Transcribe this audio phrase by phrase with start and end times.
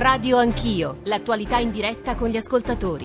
[0.00, 3.04] Radio Anch'io, l'attualità in diretta con gli ascoltatori.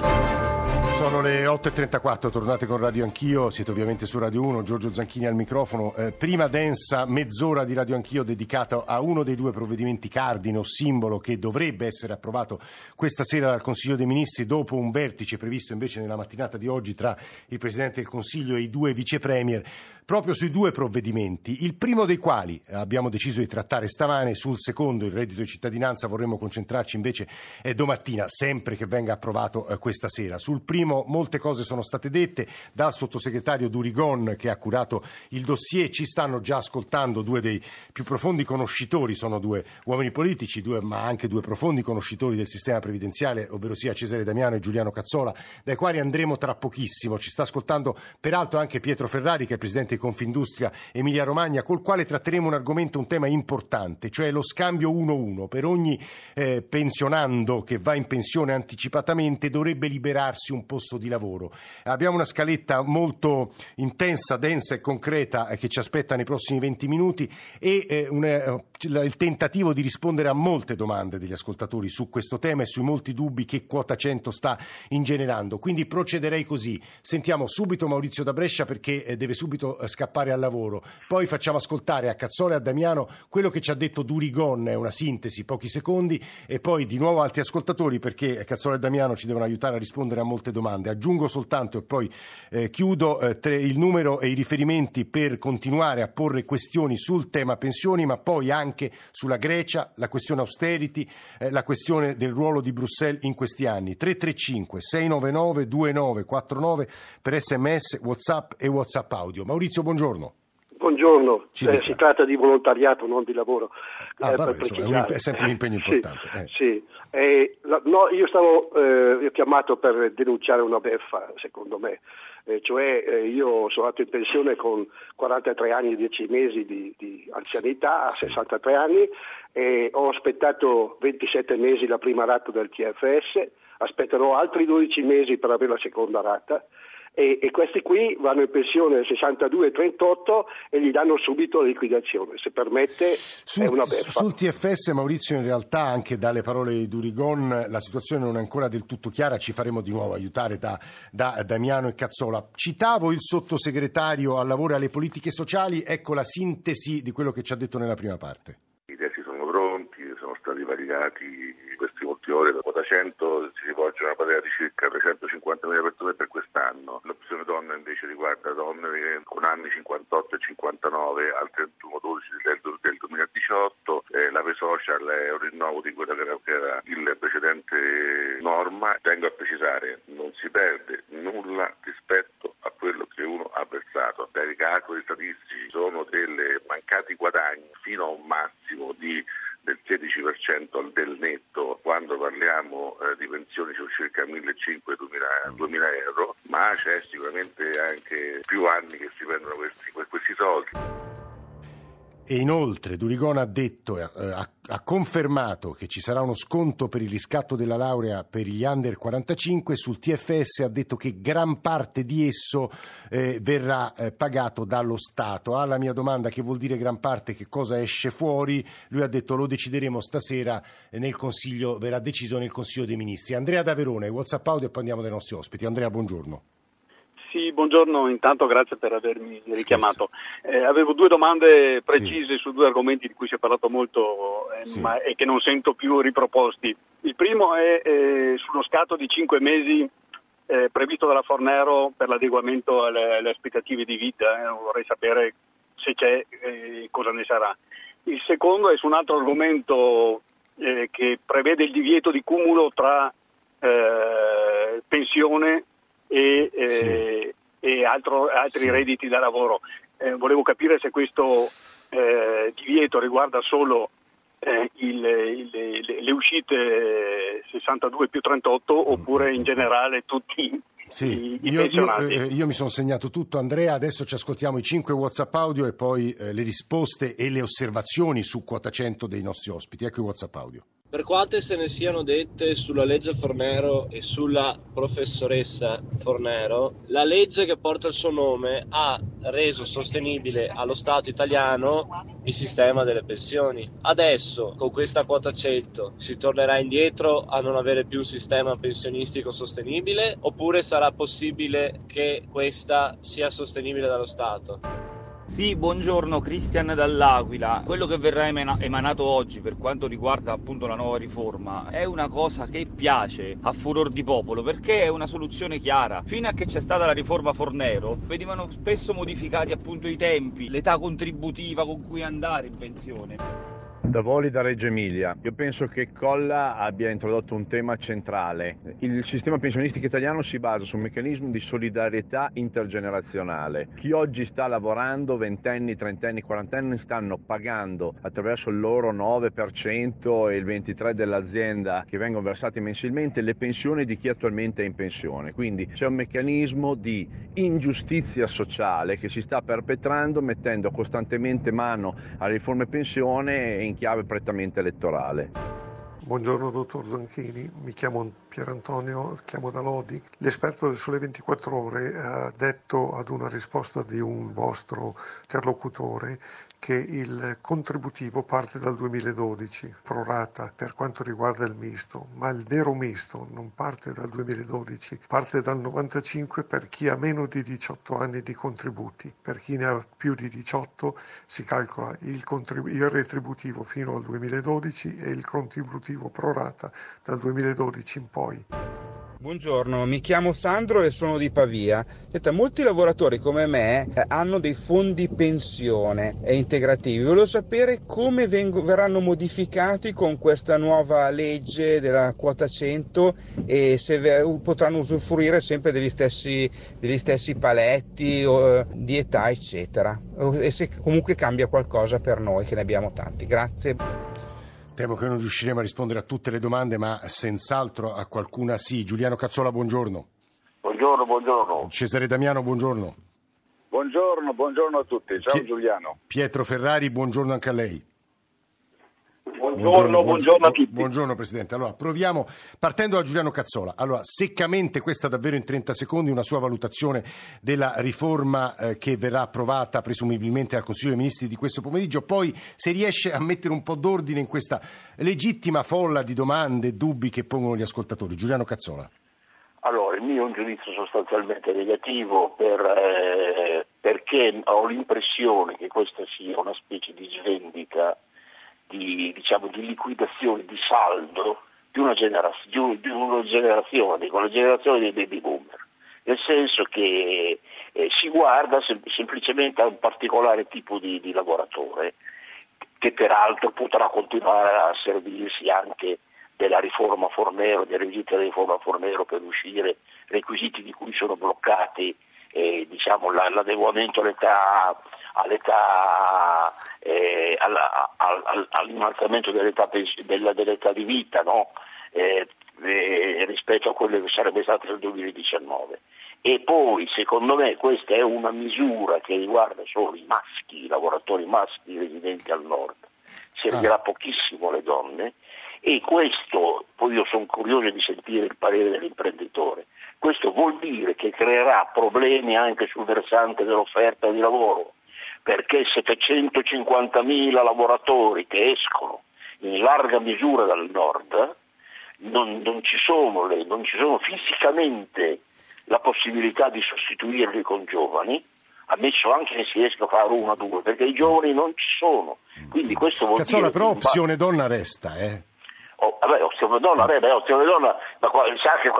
[0.93, 5.33] Sono le 8.34, tornate con Radio Anch'io, siete ovviamente su Radio 1, Giorgio Zanchini al
[5.33, 5.95] microfono.
[5.95, 10.63] Eh, prima densa mezz'ora di Radio Anch'io dedicata a uno dei due provvedimenti cardine o
[10.63, 12.59] simbolo che dovrebbe essere approvato
[12.95, 16.93] questa sera dal Consiglio dei Ministri dopo un vertice previsto invece nella mattinata di oggi
[16.93, 17.17] tra
[17.47, 19.63] il Presidente del Consiglio e i due Vice Premier,
[20.05, 25.05] proprio sui due provvedimenti, il primo dei quali abbiamo deciso di trattare stamane, sul secondo,
[25.05, 27.27] il reddito di cittadinanza, vorremmo concentrarci invece
[27.61, 30.37] eh, domattina, sempre che venga approvato eh, questa sera.
[30.37, 35.43] Sul primo primo molte cose sono state dette dal sottosegretario Durigon che ha curato il
[35.43, 40.81] dossier, ci stanno già ascoltando due dei più profondi conoscitori, sono due uomini politici, due,
[40.81, 45.33] ma anche due profondi conoscitori del sistema previdenziale, ovvero sia Cesare Damiano e Giuliano Cazzola,
[45.63, 47.17] dai quali andremo tra pochissimo.
[47.17, 51.63] Ci sta ascoltando peraltro anche Pietro Ferrari, che è il presidente di Confindustria Emilia Romagna,
[51.63, 55.47] col quale tratteremo un argomento, un tema importante, cioè lo scambio 1-1.
[55.47, 55.97] Per ogni
[56.33, 61.51] eh, pensionando che va in pensione anticipatamente dovrebbe liberarsi un po' posto di lavoro.
[61.83, 66.87] Abbiamo una scaletta molto intensa, densa e concreta eh, che ci aspetta nei prossimi 20
[66.87, 68.63] minuti e eh, un, eh,
[69.03, 73.13] il tentativo di rispondere a molte domande degli ascoltatori su questo tema e sui molti
[73.13, 74.57] dubbi che quota 100 sta
[74.89, 75.59] ingenerando.
[75.59, 76.81] Quindi procederei così.
[77.01, 80.83] Sentiamo subito Maurizio da Brescia perché eh, deve subito scappare al lavoro.
[81.07, 84.73] Poi facciamo ascoltare a Cazzola e a Damiano quello che ci ha detto Durigon, è
[84.73, 89.27] una sintesi, pochi secondi, e poi di nuovo altri ascoltatori perché Cazzola e Damiano ci
[89.27, 90.89] devono aiutare a rispondere a molte domande domande.
[90.89, 92.09] Aggiungo soltanto e poi
[92.49, 97.29] eh, chiudo eh, tre, il numero e i riferimenti per continuare a porre questioni sul
[97.29, 101.07] tema pensioni, ma poi anche sulla Grecia, la questione austerity,
[101.39, 103.95] eh, la questione del ruolo di Bruxelles in questi anni.
[103.95, 106.87] 335 699 2949
[107.21, 109.43] per sms, whatsapp e whatsapp audio.
[109.43, 110.33] Maurizio, buongiorno.
[110.83, 113.69] Buongiorno, eh, si tratta di volontariato, non di lavoro.
[114.17, 116.27] Ah, eh, vabbè, insomma, è, sempre un impegno importante.
[116.29, 116.47] Sì, eh.
[116.47, 116.83] sì.
[117.11, 122.01] Eh, no, io stavo eh, chiamato per denunciare una beffa, secondo me.
[122.43, 126.93] Eh, cioè eh, io sono andato in pensione con 43 anni e 10 mesi di,
[126.97, 129.09] di, anzianità, a 63 anni,
[129.53, 133.47] e ho aspettato 27 mesi la prima rata del TFS,
[133.77, 136.65] aspetterò altri 12 mesi per avere la seconda rata
[137.15, 142.37] e, e, questi qui vanno in pensione al 62-38 e gli danno subito la liquidazione,
[142.37, 143.13] se permette
[143.43, 144.09] sul, è una beffa.
[144.09, 148.67] Sul TFS Maurizio in realtà anche dalle parole di Durigon la situazione non è ancora
[148.67, 150.79] del tutto chiara, ci faremo di nuovo aiutare da,
[151.11, 152.49] da Damiano e Cazzola.
[152.55, 157.43] Citavo il sottosegretario al lavoro e alle politiche sociali, ecco la sintesi di quello che
[157.43, 158.57] ci ha detto nella prima parte.
[158.87, 161.42] I testi sono pronti, sono stati validati
[162.23, 167.01] ultimi ore, da quota 100 si rivolge una platea di circa 350.000 persone per quest'anno.
[167.03, 171.63] L'opzione donna invece riguarda donne con anni 58 e 59 al 31-12
[172.43, 174.03] del, del 2018.
[174.11, 178.97] Eh, la P-Social è un rinnovo di quello che era, che era il precedente norma.
[179.01, 184.29] Tengo a precisare, non si perde nulla rispetto a quello che uno ha versato.
[184.31, 189.23] Dai calcoli statistici sono delle mancati guadagni fino a un massimo di
[189.63, 191.52] del 16% del netto
[192.23, 199.09] parliamo eh, di pensioni su circa 1.500-2.000 euro, ma c'è sicuramente anche più anni che
[199.17, 200.69] si prendono questi, questi soldi.
[202.25, 207.01] E inoltre Durigon ha detto, eh, ha, ha, confermato che ci sarà uno sconto per
[207.01, 212.05] il riscatto della laurea per gli under 45, sul TFS ha detto che gran parte
[212.05, 212.71] di esso
[213.09, 215.57] eh, verrà eh, pagato dallo Stato.
[215.57, 219.35] Alla mia domanda che vuol dire gran parte, che cosa esce fuori, lui ha detto
[219.35, 223.35] lo decideremo stasera nel Consiglio, verrà deciso nel Consiglio dei Ministri.
[223.35, 225.65] Andrea da Verona, WhatsApp audio e poi andiamo dai nostri ospiti.
[225.65, 226.62] Andrea, buongiorno.
[227.33, 230.11] Sì, buongiorno, intanto grazie per avermi richiamato.
[230.43, 232.37] Eh, avevo due domande precise sì.
[232.37, 234.79] su due argomenti di cui si è parlato molto eh, sì.
[234.79, 236.75] ma, e che non sento più riproposti.
[237.01, 239.89] Il primo è eh, sullo scatto di cinque mesi
[240.45, 244.39] eh, previsto dalla Fornero per l'adeguamento alle, alle aspettative di vita.
[244.39, 245.33] Eh, vorrei sapere
[245.73, 247.57] se c'è e cosa ne sarà.
[248.03, 250.21] Il secondo è su un altro argomento
[250.59, 253.11] eh, che prevede il divieto di cumulo tra
[254.87, 255.63] pensione
[256.13, 256.67] e, eh,
[257.59, 257.67] sì.
[257.67, 258.69] e altro, altri sì.
[258.69, 259.61] redditi da lavoro.
[259.97, 261.49] Eh, volevo capire se questo
[261.89, 263.89] eh, divieto riguarda solo
[264.39, 271.39] eh, il, il, le, le, uscite 62 più 38 oppure in generale tutti sì, i,
[271.41, 275.33] io, io, eh, io, mi sono segnato tutto Andrea, adesso ci ascoltiamo i 5 Whatsapp
[275.33, 279.85] audio e poi eh, le risposte e le osservazioni su quota 100 dei nostri ospiti.
[279.85, 280.63] Ecco i Whatsapp audio.
[280.93, 287.45] Per quante se ne siano dette sulla legge Fornero e sulla professoressa Fornero, la legge
[287.45, 291.87] che porta il suo nome ha reso sostenibile allo Stato italiano
[292.25, 293.67] il sistema delle pensioni.
[293.81, 299.31] Adesso, con questa quota 100, si tornerà indietro a non avere più un sistema pensionistico
[299.31, 304.92] sostenibile oppure sarà possibile che questa sia sostenibile dallo Stato?
[305.25, 307.63] Sì, buongiorno Cristian dall'Aquila.
[307.65, 312.45] Quello che verrà emanato oggi per quanto riguarda appunto la nuova riforma è una cosa
[312.47, 316.03] che piace a furor di popolo perché è una soluzione chiara.
[316.05, 320.77] Fino a che c'è stata la riforma Fornero venivano spesso modificati appunto i tempi, l'età
[320.77, 323.52] contributiva con cui andare in pensione.
[323.85, 325.15] Da Voli da Reggio Emilia.
[325.21, 328.57] Io penso che Colla abbia introdotto un tema centrale.
[328.79, 333.67] Il sistema pensionistico italiano si basa su un meccanismo di solidarietà intergenerazionale.
[333.75, 340.45] Chi oggi sta lavorando, ventenni, trentenni, quarantenni, stanno pagando attraverso il loro 9% e il
[340.45, 345.33] 23% dell'azienda che vengono versati mensilmente le pensioni di chi attualmente è in pensione.
[345.33, 352.33] Quindi c'è un meccanismo di ingiustizia sociale che si sta perpetrando mettendo costantemente mano alle
[352.33, 355.53] riforme pensione e in chiave prettamente elettorale.
[356.05, 360.01] Buongiorno dottor Zanchini, mi chiamo Pier Antonio, chiamo da Lodi.
[360.17, 366.19] L'esperto del Sole 24 Ore ha detto ad una risposta di un vostro interlocutore
[366.63, 372.73] che il contributivo parte dal 2012, prorata per quanto riguarda il misto, ma il vero
[372.73, 378.21] misto non parte dal 2012, parte dal 95 per chi ha meno di 18 anni
[378.21, 379.13] di contributi.
[379.21, 384.03] Per chi ne ha più di 18 si calcola il, contrib- il retributivo fino al
[384.03, 386.71] 2012 e il contributivo prorata
[387.03, 388.45] dal 2012 in poi.
[389.19, 391.85] Buongiorno, mi chiamo Sandro e sono di Pavia.
[392.11, 397.03] Senta, molti lavoratori come me eh, hanno dei fondi pensione e integrativi.
[397.03, 403.15] Volevo sapere come vengo, verranno modificati con questa nuova legge della quota 100
[403.45, 406.49] e se ve, potranno usufruire sempre degli stessi,
[406.79, 409.97] degli stessi paletti o, di età, eccetera.
[410.39, 413.25] E se comunque cambia qualcosa per noi che ne abbiamo tanti.
[413.25, 414.02] Grazie.
[414.75, 418.83] Temo che non riusciremo a rispondere a tutte le domande, ma senz'altro a qualcuna sì.
[418.83, 420.07] Giuliano Cazzola, buongiorno.
[420.61, 421.67] Buongiorno, buongiorno.
[421.69, 422.95] Cesare Damiano, buongiorno.
[423.69, 425.19] Buongiorno, buongiorno a tutti.
[425.21, 425.99] Ciao Pie- Giuliano.
[426.07, 427.83] Pietro Ferrari, buongiorno anche a lei.
[429.25, 430.69] Buongiorno, buongiorno, a tutti.
[430.69, 431.55] Buongiorno Presidente.
[431.55, 432.25] Allora, proviamo
[432.59, 433.73] partendo da Giuliano Cazzola.
[433.77, 437.03] Allora, seccamente questa davvero in 30 secondi una sua valutazione
[437.41, 442.33] della riforma eh, che verrà approvata presumibilmente al Consiglio dei Ministri di questo pomeriggio, poi
[442.33, 444.59] se riesce a mettere un po' d'ordine in questa
[444.97, 448.17] legittima folla di domande e dubbi che pongono gli ascoltatori.
[448.17, 448.89] Giuliano Cazzola.
[449.61, 456.03] Allora, il mio è un giudizio sostanzialmente negativo per, eh, perché ho l'impressione che questa
[456.17, 457.97] sia una specie di svendita
[458.77, 461.41] di, diciamo, di liquidazione di saldo
[461.71, 465.67] di una, generaz- di, un, di una generazione, con la generazione dei baby boomer,
[466.03, 467.39] nel senso che
[467.71, 471.95] eh, si guarda sem- semplicemente a un particolare tipo di, di lavoratore
[472.77, 475.99] che peraltro potrà continuare a servirsi anche
[476.35, 479.77] della riforma Fornero, della riforma Fornero per uscire
[480.07, 481.95] requisiti di cui sono bloccati
[482.33, 484.75] eh, diciamo, l'adeguamento all'età,
[485.13, 487.37] all'età eh,
[488.49, 489.69] all'innalzamento dell'età,
[490.03, 491.51] della, dell'età, di vita no?
[491.91, 492.27] eh,
[492.63, 495.79] eh, rispetto a quello che sarebbe stato nel 2019.
[496.21, 501.25] E poi, secondo me, questa è una misura che riguarda solo i maschi, i lavoratori
[501.25, 502.75] maschi residenti al nord,
[503.33, 503.79] servirà ah.
[503.79, 505.13] pochissimo alle donne
[505.59, 509.67] e questo, poi io sono curioso di sentire il parere dell'imprenditore,
[510.03, 514.73] questo vuol dire che creerà problemi anche sul versante dell'offerta di lavoro,
[515.23, 519.03] perché 750.000 lavoratori che escono
[519.39, 521.35] in larga misura dal nord
[521.99, 525.21] non, non, ci, sono le, non ci sono fisicamente
[525.65, 528.21] la possibilità di sostituirli con giovani,
[528.65, 531.77] ammesso anche che si riesca a fare uno o due, perché i giovani non ci
[531.79, 532.17] sono.
[532.49, 535.31] Quindi questo vuol Cazzola, dire però opzione donna resta, eh?
[535.83, 538.71] Oh, vabbè, opzione donna, vabbè, opzione donna, ma qua, sa che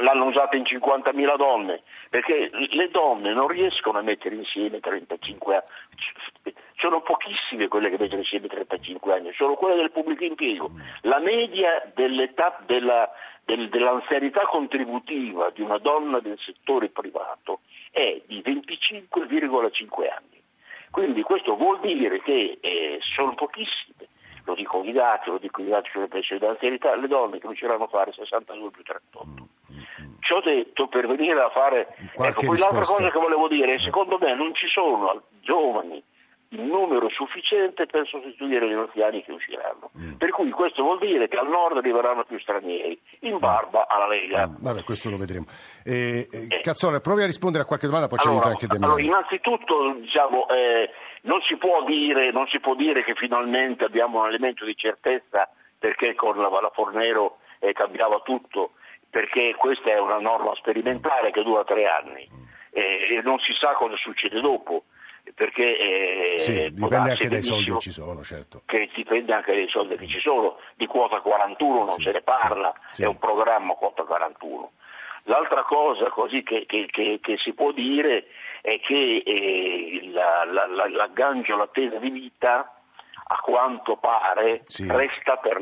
[0.00, 6.54] l'hanno usata in 50.000 donne, perché le donne non riescono a mettere insieme 35 anni,
[6.78, 10.70] sono pochissime quelle che mettono insieme 35 anni, sono quelle del pubblico impiego.
[11.02, 13.10] La media dell'età della,
[13.44, 17.60] del, dell'anzianità contributiva di una donna del settore privato
[17.90, 20.42] è di 25,5 anni.
[20.90, 24.08] Quindi questo vuol dire che eh, sono pochissime
[24.46, 27.88] lo dicono i dati, lo dicono i dati sulle pensioni d'anzianità, le donne cominceranno a
[27.88, 29.26] fare 62 più 38.
[29.26, 30.14] Mm, mm, mm.
[30.20, 31.88] Ciò detto, per venire a fare...
[32.16, 36.02] Ecco, poi l'altra cosa che volevo dire, secondo me non ci sono giovani
[36.50, 39.90] il numero sufficiente per sostituire gli anziani che usciranno.
[39.98, 40.12] Mm.
[40.12, 44.46] Per cui questo vuol dire che al nord arriveranno più stranieri, in barba alla Lega.
[44.46, 44.54] Mm.
[44.58, 45.46] Vabbè, questo lo vedremo.
[45.84, 48.94] Eh, eh, Cazzola, provi a rispondere a qualche domanda, poi allora, ci aiuta anche Demiano.
[48.94, 50.90] Allora, innanzitutto, diciamo, eh,
[51.22, 55.48] non, si dire, non, si può dire, che finalmente abbiamo un elemento di certezza
[55.78, 58.72] perché con la, la Fornero eh, cambiava tutto,
[59.10, 62.44] perché questa è una norma sperimentale che dura tre anni mm.
[62.70, 64.84] e non si sa cosa succede dopo
[65.34, 68.62] perché eh, sì, dipende anche dai soldi che ci sono, certo.
[68.64, 72.22] Che dipende anche dai soldi che ci sono, di quota 41 non sì, se ne
[72.22, 74.72] parla, sì, è un programma quota 41.
[75.24, 78.26] L'altra cosa così che, che, che, che si può dire
[78.60, 82.72] è che eh, la, la, la, l'aggancio, l'attesa di vita
[83.28, 85.60] a quanto pare resta per,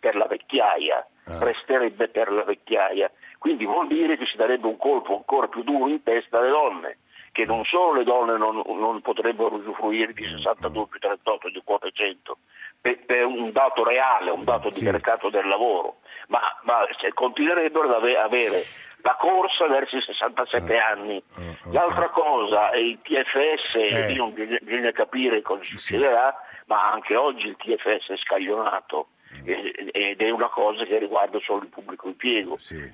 [0.00, 1.38] per la vecchiaia, ah.
[1.38, 5.88] resterebbe per la vecchiaia, quindi vuol dire che si darebbe un colpo ancora più duro
[5.88, 6.98] in testa alle donne
[7.34, 11.90] che non solo le donne non, non potrebbero usufruire di 62 più 38 di quota
[11.90, 12.38] 100
[12.80, 14.84] per, per, un dato reale, un dato di sì.
[14.84, 15.96] mercato del lavoro,
[16.28, 18.62] ma, ma continuerebbero ad avere
[18.98, 21.22] la corsa verso i 67 uh, anni.
[21.34, 24.14] Uh, uh, L'altra cosa è il TFS, eh.
[24.14, 26.62] non bisogna, bisogna, capire cosa succederà, sì.
[26.66, 29.48] ma anche oggi il TFS è scaglionato mm.
[29.90, 32.56] ed è una cosa che riguarda solo il pubblico impiego.
[32.58, 32.92] Sì.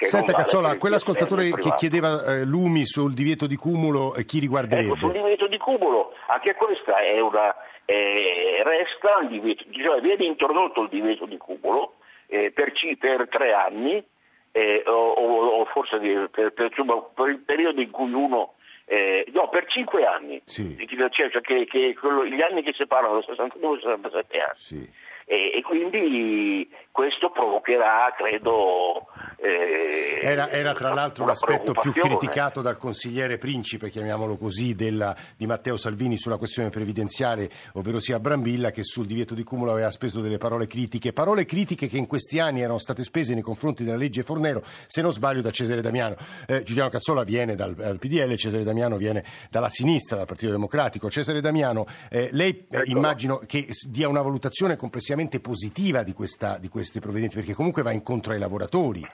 [0.00, 4.88] Senta Cazzola, quell'ascoltatore che chiedeva eh, lumi sul divieto di cumulo, eh, chi riguarderebbe?
[4.88, 7.54] Ecco, sul divieto di cumulo, anche questa è una,
[7.84, 11.94] eh, resta il divieto, cioè viene introdotto il divieto di cumulo
[12.26, 14.04] eh, per, per, tre anni
[14.52, 18.54] eh, o, o, forse per, per, per, il periodo in cui uno
[18.84, 20.76] eh, no, per cinque anni, sì.
[21.10, 24.52] cioè, che, che quello, gli anni che separano da 62 e 67 anni.
[24.54, 29.08] Sì e, e quindi questo provocherà, credo...
[29.38, 35.46] Eh, era, era, tra l'altro l'aspetto più criticato dal consigliere principe, chiamiamolo così, della, di
[35.46, 40.20] Matteo Salvini sulla questione previdenziale, ovvero sia Brambilla, che sul divieto di cumulo aveva speso
[40.20, 43.96] delle parole critiche, parole critiche che in questi anni erano state spese nei confronti della
[43.96, 46.14] legge Fornero, se non sbaglio da Cesare Damiano.
[46.46, 51.10] Eh, Giuliano Cazzola viene dal, dal, PDL, Cesare Damiano viene dalla sinistra, dal Partito Democratico.
[51.10, 52.84] Cesare Damiano, eh, lei ecco.
[52.88, 57.82] immagino che dia una valutazione complessiva necessariamente positiva di, questa, di questi provvedimenti, perché comunque
[57.82, 59.04] va incontro ai lavoratori.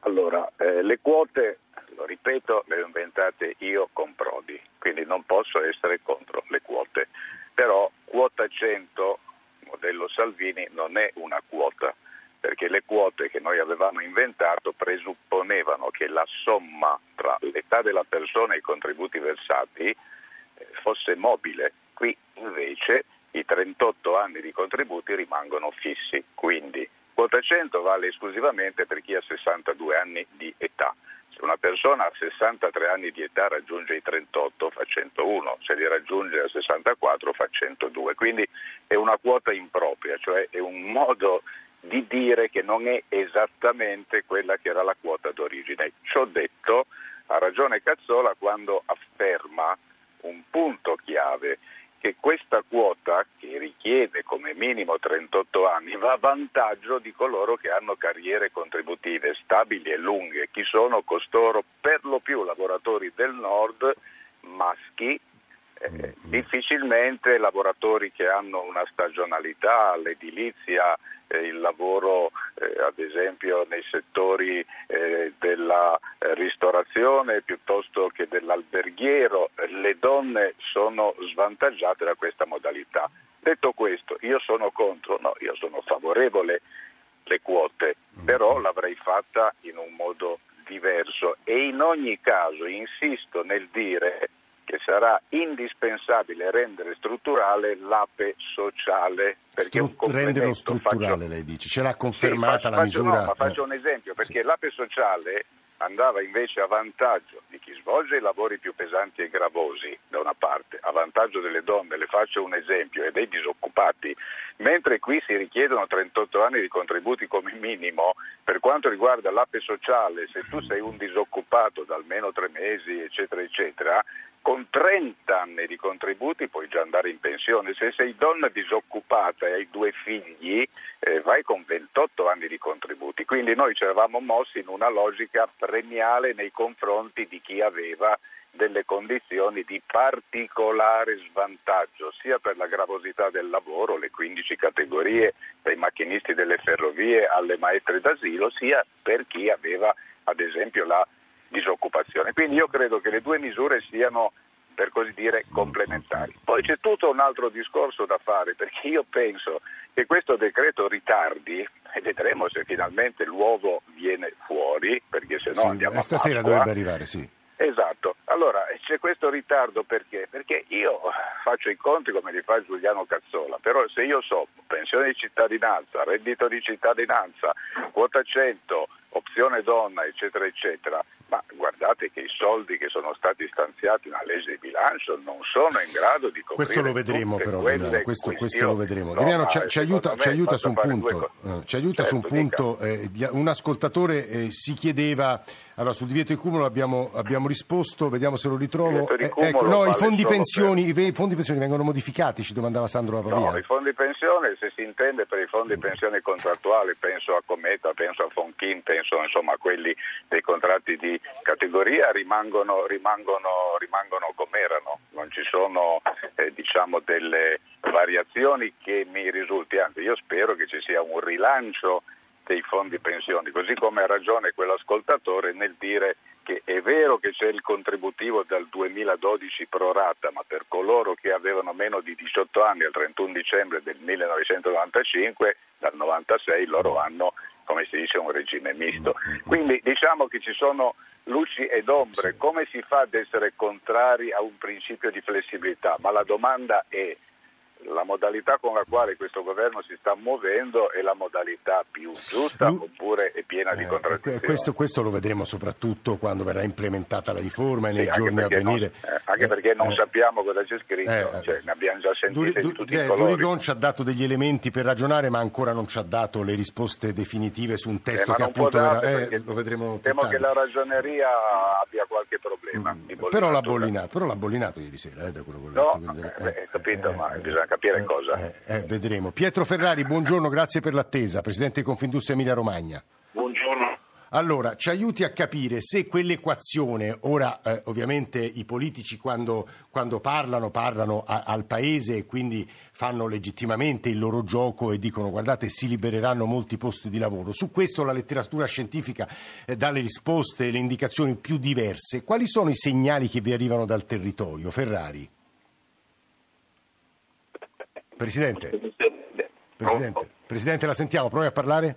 [0.00, 1.60] Allora, eh, le quote,
[1.96, 7.08] lo ripeto, le ho inventate io con Prodi, quindi non posso essere contro le quote.
[7.54, 9.18] Però quota 100,
[9.66, 11.92] modello Salvini, non è una quota,
[12.38, 18.54] perché le quote che noi avevamo inventato presupponevano che la somma tra l'età della persona
[18.54, 19.96] e i contributi versati eh,
[20.82, 21.72] fosse mobile.
[21.94, 23.04] Qui invece
[23.38, 29.20] i 38 anni di contributi rimangono fissi, quindi quota 100 vale esclusivamente per chi ha
[29.20, 30.94] 62 anni di età.
[31.30, 35.86] Se una persona a 63 anni di età raggiunge i 38 fa 101, se li
[35.86, 38.48] raggiunge a 64 fa 102, quindi
[38.86, 41.42] è una quota impropria, cioè è un modo
[41.80, 45.92] di dire che non è esattamente quella che era la quota d'origine.
[46.02, 46.86] Ciò detto,
[47.26, 49.76] ha ragione Cazzola quando afferma
[50.22, 51.58] un punto chiave
[51.98, 57.70] che questa quota, che richiede come minimo 38 anni, va a vantaggio di coloro che
[57.70, 60.48] hanno carriere contributive stabili e lunghe.
[60.50, 61.64] Chi sono costoro?
[61.80, 63.92] Per lo più lavoratori del nord,
[64.40, 65.20] maschi,
[65.80, 66.10] eh, mm-hmm.
[66.24, 70.96] difficilmente lavoratori che hanno una stagionalità, l'edilizia,
[71.28, 79.50] eh, il lavoro eh, ad esempio nei settori eh, della eh, ristorazione piuttosto che dell'alberghiero,
[79.68, 83.10] le donne sono svantaggiate da questa modalità.
[83.40, 86.62] Detto questo, io sono contro, no, io sono favorevole
[87.24, 93.68] alle quote, però l'avrei fatta in un modo diverso e in ogni caso insisto nel
[93.70, 94.30] dire
[94.68, 99.38] che sarà indispensabile rendere strutturale l'APE sociale.
[99.54, 101.26] Perché Stru- renderlo strutturale, faccio...
[101.26, 103.20] lei dice, ce l'ha confermata sì, faccio, la misura?
[103.20, 104.46] No, ma faccio un esempio, perché sì.
[104.46, 105.46] l'APE sociale
[105.78, 110.34] andava invece a vantaggio di chi svolge i lavori più pesanti e gravosi, da una
[110.36, 114.14] parte, a vantaggio delle donne, le faccio un esempio, e dei disoccupati,
[114.56, 120.28] mentre qui si richiedono 38 anni di contributi come minimo, per quanto riguarda l'APE sociale,
[120.30, 124.04] se tu sei un disoccupato da almeno tre mesi, eccetera, eccetera,
[124.42, 127.74] con 30 anni di contributi puoi già andare in pensione.
[127.74, 130.66] Se sei donna disoccupata e hai due figli,
[131.00, 133.24] eh, vai con 28 anni di contributi.
[133.24, 138.18] Quindi noi ci eravamo mossi in una logica premiale nei confronti di chi aveva
[138.50, 145.76] delle condizioni di particolare svantaggio, sia per la gravosità del lavoro, le 15 categorie, dai
[145.76, 151.06] macchinisti delle ferrovie alle maestre d'asilo, sia per chi aveva ad esempio la
[151.48, 152.32] disoccupazione.
[152.32, 154.32] Quindi io credo che le due misure siano
[154.74, 156.34] per così dire complementari.
[156.44, 159.60] Poi c'è tutto un altro discorso da fare perché io penso
[159.92, 161.58] che questo decreto ritardi
[161.94, 166.50] e vedremo se finalmente l'uovo viene fuori perché se no Sì, andiamo a stasera Pasqua.
[166.58, 167.28] dovrebbe arrivare, sì.
[167.56, 170.28] Esatto, allora c'è questo ritardo perché?
[170.30, 171.00] Perché io
[171.42, 176.04] faccio i conti come li fa Giuliano Cazzola, però se io so pensione di cittadinanza,
[176.04, 177.52] reddito di cittadinanza,
[177.90, 184.08] quota 100, opzione donna, eccetera, eccetera, ma guardate che i soldi che sono stati stanziati
[184.08, 188.02] nella legge di bilancio non sono in grado di coprire Questo lo vedremo però, Damiano,
[188.02, 189.12] questo, questo lo vedremo.
[189.12, 192.04] No, Damiano ci, ci aiuta, secondo ci aiuta su un due punto, eh, ci aiuta
[192.04, 195.42] su un Certo, punto, eh, un ascoltatore eh, si chiedeva,
[195.74, 199.78] allora sul divieto di cumulo abbiamo, abbiamo risposto, vediamo se lo ritrovo, Eh, ecco, no,
[199.78, 203.50] vale i fondi pensioni, ve- i fondi pensioni vengono modificati, ci domandava Sandro da Pavia.
[203.50, 207.92] No, i fondi pensione, se si intende per i fondi pensione contrattuali, penso a Cometa,
[207.94, 209.94] penso a Fonchin, penso insomma a quelli
[210.28, 216.00] dei contratti di categoria, rimangono, rimangono, rimangono come erano, non ci sono
[216.34, 222.02] eh, diciamo delle variazioni che mi risulti, anzi io spero che ci sia un rilancio
[222.44, 226.16] dei fondi pensioni, così come ha ragione quell'ascoltatore nel dire
[226.48, 231.30] che è vero che c'è il contributivo dal 2012 pro rata, ma per coloro che
[231.30, 237.86] avevano meno di 18 anni al 31 dicembre del 1995, dal 96 loro hanno, come
[237.90, 239.14] si dice, un regime misto.
[239.46, 242.38] Quindi diciamo che ci sono luci ed ombre.
[242.38, 245.98] Come si fa ad essere contrari a un principio di flessibilità?
[246.00, 247.14] Ma la domanda è
[247.84, 252.68] la modalità con la quale questo governo si sta muovendo è la modalità più giusta
[252.68, 254.40] Lu- oppure è piena di Eh, contraddizioni?
[254.40, 258.48] questo, questo lo vedremo soprattutto quando verrà implementata la riforma e nei Sì, giorni a
[258.48, 258.92] perché non- venire.
[259.02, 262.50] eh, anche perché non Eh, sappiamo cosa c'è scritto, eh, cioè, ne abbiamo già Duri-
[262.52, 263.30] sentite du- di tutti eh, i colori.
[263.30, 266.54] Durigon ci ha dato degli elementi per ragionare, ma ancora non ci ha dato le
[266.54, 270.38] risposte definitive su un Eh, testo che non appunto verrà- eh, lo vedremo Temo che
[270.38, 271.28] la ragioneria
[271.82, 272.96] abbia qualche problema.
[273.06, 275.84] di Però l'ha bollinato, però l'ha bollinato ieri sera, eh, da quello che ho No,
[275.94, 278.38] letto, quindi- eh, beh, capito, ma bisogna capire cosa.
[278.66, 279.30] eh, eh, vedremo.
[279.30, 283.02] Pietro Ferrari, buongiorno, grazie per l'attesa, Presidente di Confindustria Emilia Romagna.
[283.32, 283.96] Buongiorno.
[284.32, 290.68] Allora, ci aiuti a capire se quell'equazione, ora eh, ovviamente i politici quando, quando parlano
[290.70, 295.88] parlano a- al Paese e quindi fanno legittimamente il loro gioco e dicono guardate si
[295.88, 297.52] libereranno molti posti di lavoro.
[297.52, 299.26] Su questo la letteratura scientifica
[299.64, 302.22] eh, dà le risposte e le indicazioni più diverse.
[302.22, 304.70] Quali sono i segnali che vi arrivano dal territorio?
[304.70, 305.26] Ferrari.
[308.18, 308.68] Presidente.
[309.76, 311.96] Presidente, Presidente, la sentiamo, provi a parlare.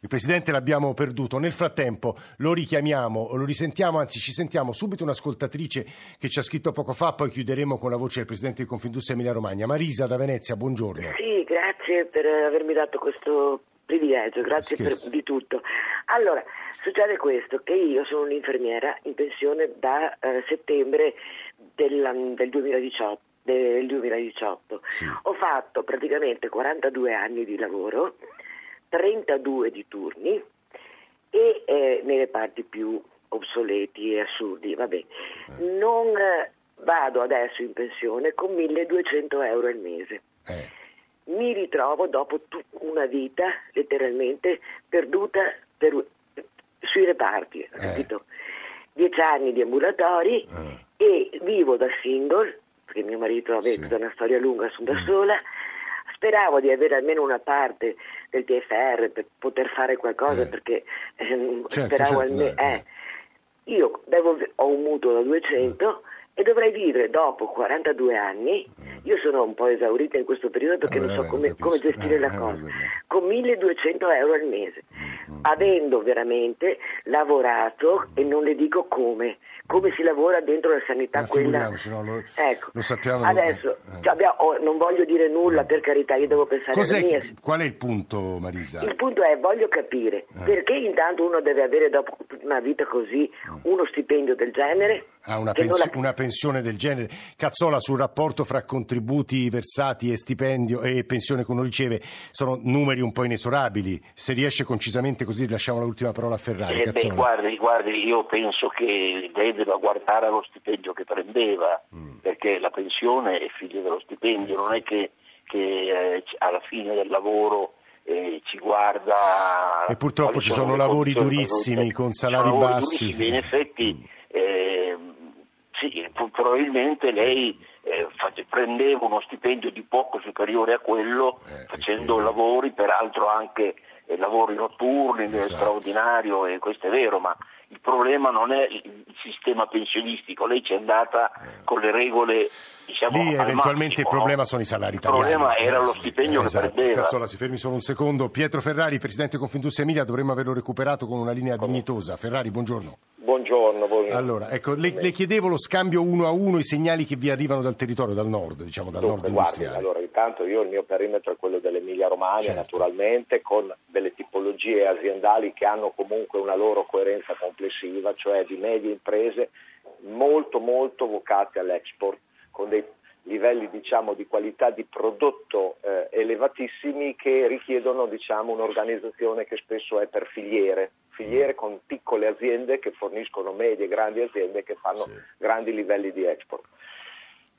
[0.00, 1.38] Il Presidente l'abbiamo perduto.
[1.38, 5.86] Nel frattempo lo richiamiamo, lo risentiamo, anzi ci sentiamo subito un'ascoltatrice
[6.20, 9.16] che ci ha scritto poco fa, poi chiuderemo con la voce del Presidente di Confindustria
[9.16, 9.66] Emilia Romagna.
[9.66, 11.14] Marisa da Venezia, buongiorno.
[11.16, 15.62] Sì, grazie per avermi dato questo privilegio, grazie per, di tutto.
[16.12, 16.44] Allora,
[16.82, 21.14] succede questo, che io sono un'infermiera in pensione da eh, settembre
[21.74, 23.27] dell'an- del 2018.
[23.48, 24.82] Del 2018.
[25.22, 28.16] Ho fatto praticamente 42 anni di lavoro,
[28.90, 30.42] 32 di turni
[31.30, 34.74] e eh, nei reparti più obsoleti e assurdi.
[34.74, 35.02] Vabbè.
[35.78, 36.50] Non eh,
[36.82, 40.20] vado adesso in pensione con 1200 euro al mese.
[41.24, 45.40] Mi ritrovo dopo tu- una vita letteralmente perduta
[45.78, 46.04] per-
[46.80, 48.24] sui reparti, capito?
[48.92, 50.46] Dieci anni di ambulatori
[50.98, 55.36] e vivo da single, perché mio marito ha tutta una storia lunga, sono da sola.
[56.14, 57.94] Speravo di avere almeno una parte
[58.30, 60.82] del TFR per poter fare qualcosa perché
[61.16, 62.56] ehm, Certo, speravo certo, almeno...
[62.58, 62.84] eh, eh.
[63.64, 66.02] Io devo- ho un mutuo da 200
[66.34, 68.66] e dovrei vivere dopo 42 anni,
[69.02, 71.78] io sono un po' esaurita in questo periodo perché Eh, non so eh, come, come
[71.78, 72.72] gestire Eh, la eh, cosa, vabbè.
[73.08, 74.84] Con 1200 euro al mese,
[75.28, 81.26] Mm, avendo veramente lavorato e non le dico come, come si lavora dentro la sanità
[81.26, 81.68] quella...
[81.90, 83.24] no, lo, Ecco, lo sappiamo.
[83.24, 84.02] adesso eh.
[84.02, 87.22] cioè, abbiamo- oh, non voglio dire nulla per carità, io devo pensare Cos'è alla mia...
[87.42, 88.80] qual è il punto, Marisa?
[88.82, 90.44] Il punto è, voglio capire, Eh.
[90.44, 93.30] perché intanto uno deve avere dopo una vita così
[93.64, 95.04] uno stipendio del genere?
[95.24, 97.08] Ha una, pens- la- una pensione del genere.
[97.36, 102.97] Cazzola, sul rapporto fra contributi versati e stipendio e pensione che uno riceve, sono numeri
[103.00, 104.00] un po' inesorabili.
[104.14, 106.82] Se riesce concisamente così, lasciamo l'ultima parola a Ferrari.
[106.82, 112.18] Eh, beh, guardi, guardi, io penso che lei debba guardare allo stipendio che prendeva, Mm.
[112.18, 115.12] perché la pensione è figlia dello stipendio, non è che,
[115.44, 119.86] che, eh, alla fine del lavoro eh, ci guarda...
[119.88, 123.04] E purtroppo ci sono le lavori durissimi, con sono salari bassi.
[123.04, 124.96] durissimi, in effetti, eh,
[125.78, 127.56] sì, pro- probabilmente lei
[128.34, 133.74] eh, prendeva uno stipendio di poco superiore a quello, Eh, facendo lavori peraltro anche
[134.06, 135.54] eh, lavori notturni, esatto.
[135.54, 137.36] straordinario e questo è vero, ma
[137.70, 141.30] il problema non è il sistema pensionistico, lei ci è andata
[141.64, 142.48] con le regole
[142.86, 144.44] diciamo Lì eventualmente massimo, il problema no?
[144.44, 145.22] sono i salari italiani.
[145.22, 146.68] Il problema era lo stipendio esatto.
[146.68, 147.00] che perdeva.
[147.02, 148.30] Cazzola, si fermi solo un secondo.
[148.30, 152.16] Pietro Ferrari, presidente Confindustria Emilia, dovremmo averlo recuperato con una linea dignitosa.
[152.16, 152.96] Ferrari, buongiorno.
[153.28, 154.16] Buongiorno, buongiorno.
[154.16, 157.60] Allora, ecco, le, le, chiedevo lo scambio uno a uno, i segnali che vi arrivano
[157.60, 159.76] dal territorio, dal nord, diciamo, dal Dunque, nord guardi, industriale.
[159.76, 162.60] allora, intanto io il mio perimetro è quello dell'Emilia Romagna, certo.
[162.60, 168.92] naturalmente, con delle tipologie aziendali che hanno comunque una loro coerenza complessiva, cioè di medie
[168.92, 169.50] imprese
[170.06, 172.16] molto molto vocate all'export,
[172.50, 172.82] con dei
[173.24, 180.06] livelli diciamo, di qualità di prodotto eh, elevatissimi che richiedono diciamo, un'organizzazione che spesso è
[180.06, 185.12] per filiere, filiere con piccole aziende che forniscono medie e grandi aziende che fanno sì.
[185.36, 186.64] grandi livelli di export.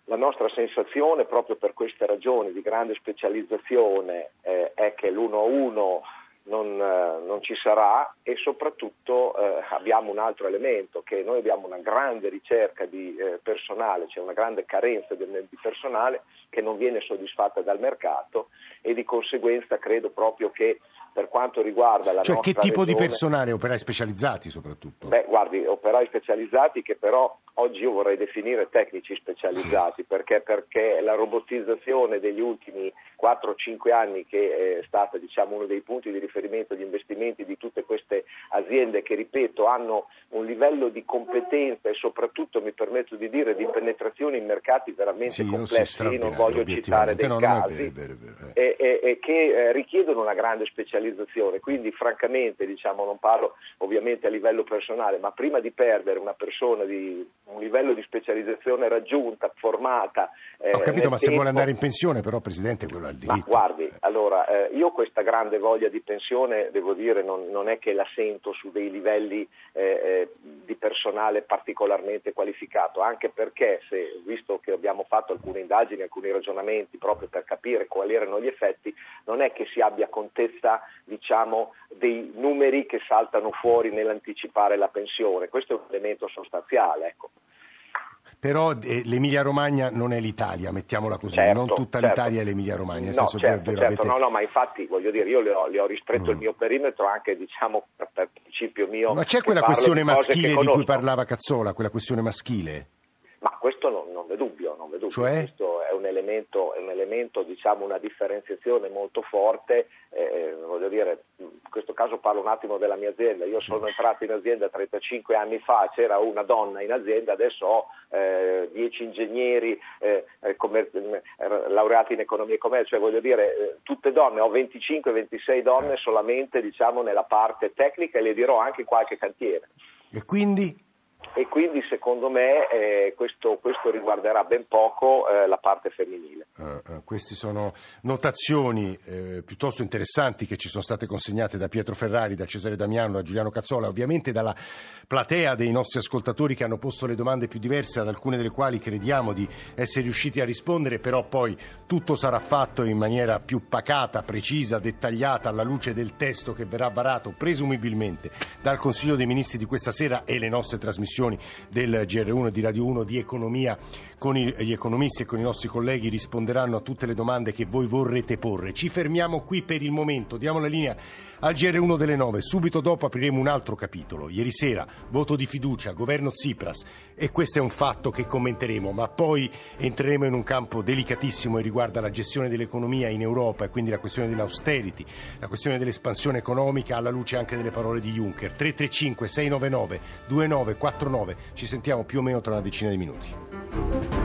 [0.06, 5.41] La nostra sensazione, proprio per queste ragioni di grande specializzazione, eh, è che l'1 a
[5.41, 6.02] 1
[6.43, 11.67] non, eh, non, ci sarà e soprattutto eh, abbiamo un altro elemento che noi abbiamo
[11.67, 16.62] una grande ricerca di eh, personale, c'è cioè una grande carenza di, di, personale che
[16.62, 18.48] non viene soddisfatta dal mercato
[18.82, 20.80] e di conseguenza credo proprio che
[21.20, 23.52] per quanto riguarda la cioè, che tipo regione, di personale?
[23.52, 25.10] Operai specializzati soprattutto?
[25.10, 31.15] Beh, guardi, operai specializzati che però oggi io vorrei definire tecnici specializzati, perché, perché la
[31.15, 32.91] robotizzazione degli ultimi
[33.22, 37.84] 4-5 anni che è stata diciamo, uno dei punti di riferimento di investimenti di tutte
[37.84, 43.56] queste aziende che, ripeto, hanno un livello di competenza e soprattutto, mi permetto di dire,
[43.56, 47.91] di penetrazione in mercati veramente sì, complessi, io non voglio citare dei no, casi, è
[47.91, 48.52] vero, è vero, è vero.
[48.54, 54.28] E, e, e, che eh, richiedono una grande specializzazizione, quindi francamente diciamo, non parlo ovviamente
[54.28, 59.52] a livello personale, ma prima di perdere una persona di un livello di specializzazione raggiunta,
[59.56, 60.32] formata.
[60.60, 61.18] Eh, Ho capito, ma tempo...
[61.18, 63.36] se vuole andare in pensione, però, Presidente, quello ha il diritto.
[63.36, 67.80] Ma guardi, allora, eh, io questa grande voglia di pensione, devo dire, non, non è
[67.80, 74.22] che la sento su dei livelli eh, eh, di personale particolarmente qualificato, anche perché, se,
[74.26, 78.94] visto che abbiamo fatto alcune indagini, alcuni ragionamenti proprio per capire quali erano gli effetti,
[79.26, 85.50] non è che si abbia contezza, diciamo, dei numeri che saltano fuori nell'anticipare la pensione.
[85.50, 87.30] Questo è un elemento sostanziale, ecco.
[88.38, 92.08] Però eh, l'Emilia Romagna non è l'Italia, mettiamola così, certo, non tutta certo.
[92.08, 93.06] l'Italia è l'Emilia Romagna.
[93.06, 94.08] Nel no, senso certo, è vero, certo, avete...
[94.08, 96.34] no, no, ma infatti voglio dire, io le ho, le ho ristretto mm.
[96.34, 99.13] il mio perimetro anche diciamo per, per principio mio.
[99.13, 102.88] Ma c'è quella questione maschile di cui parlava Cazzola, quella questione maschile?
[103.42, 105.10] Ma questo non, non v'è dubbio, non v'è dubbio.
[105.10, 105.32] Cioè?
[105.39, 109.90] Questo è un elemento, un elemento, diciamo, una differenziazione molto forte.
[110.10, 113.46] Eh, voglio dire, in questo caso parlo un attimo della mia azienda.
[113.46, 117.86] Io sono entrato in azienda 35 anni fa, c'era una donna in azienda, adesso ho
[118.10, 120.26] eh, 10 ingegneri eh,
[120.58, 120.92] commer-
[121.68, 126.62] laureati in economia e commercio, cioè voglio dire, eh, tutte donne, ho 25-26 donne solamente
[126.62, 129.70] diciamo, nella parte tecnica e le dirò anche in qualche cantiere.
[130.12, 130.88] E quindi?
[131.36, 136.48] E quindi secondo me eh, questo, questo, riguarderà ben poco eh, la parte femminile.
[136.58, 141.94] Uh, uh, queste sono notazioni eh, piuttosto interessanti che ci sono state consegnate da Pietro
[141.94, 144.56] Ferrari, da Cesare Damiano, da Giuliano Cazzola, ovviamente dalla
[145.08, 148.80] platea dei nostri ascoltatori che hanno posto le domande più diverse, ad alcune delle quali
[148.80, 151.56] crediamo di essere riusciti a rispondere, però poi
[151.86, 156.90] tutto sarà fatto in maniera più pacata, precisa, dettagliata alla luce del testo che verrà
[156.90, 161.08] varato presumibilmente dal Consiglio dei Ministri di questa sera e le nostre trasmissioni
[161.69, 163.78] del GR1 e di Radio 1 di economia
[164.19, 167.88] con gli economisti e con i nostri colleghi risponderanno a tutte le domande che voi
[167.88, 168.74] vorrete porre.
[168.74, 170.95] Ci fermiamo qui per il momento, diamo la linea
[171.39, 174.28] al GR1 delle 9, subito dopo apriremo un altro capitolo.
[174.28, 176.84] Ieri sera voto di fiducia, governo Tsipras
[177.15, 181.62] e questo è un fatto che commenteremo, ma poi entreremo in un campo delicatissimo e
[181.62, 185.06] riguarda la gestione dell'economia in Europa e quindi la questione dell'austerity,
[185.39, 188.52] la questione dell'espansione economica alla luce anche delle parole di Juncker.
[188.52, 190.76] 335 699 2949,
[191.54, 194.19] ci sentiamo più o meno tra una decina di minuti.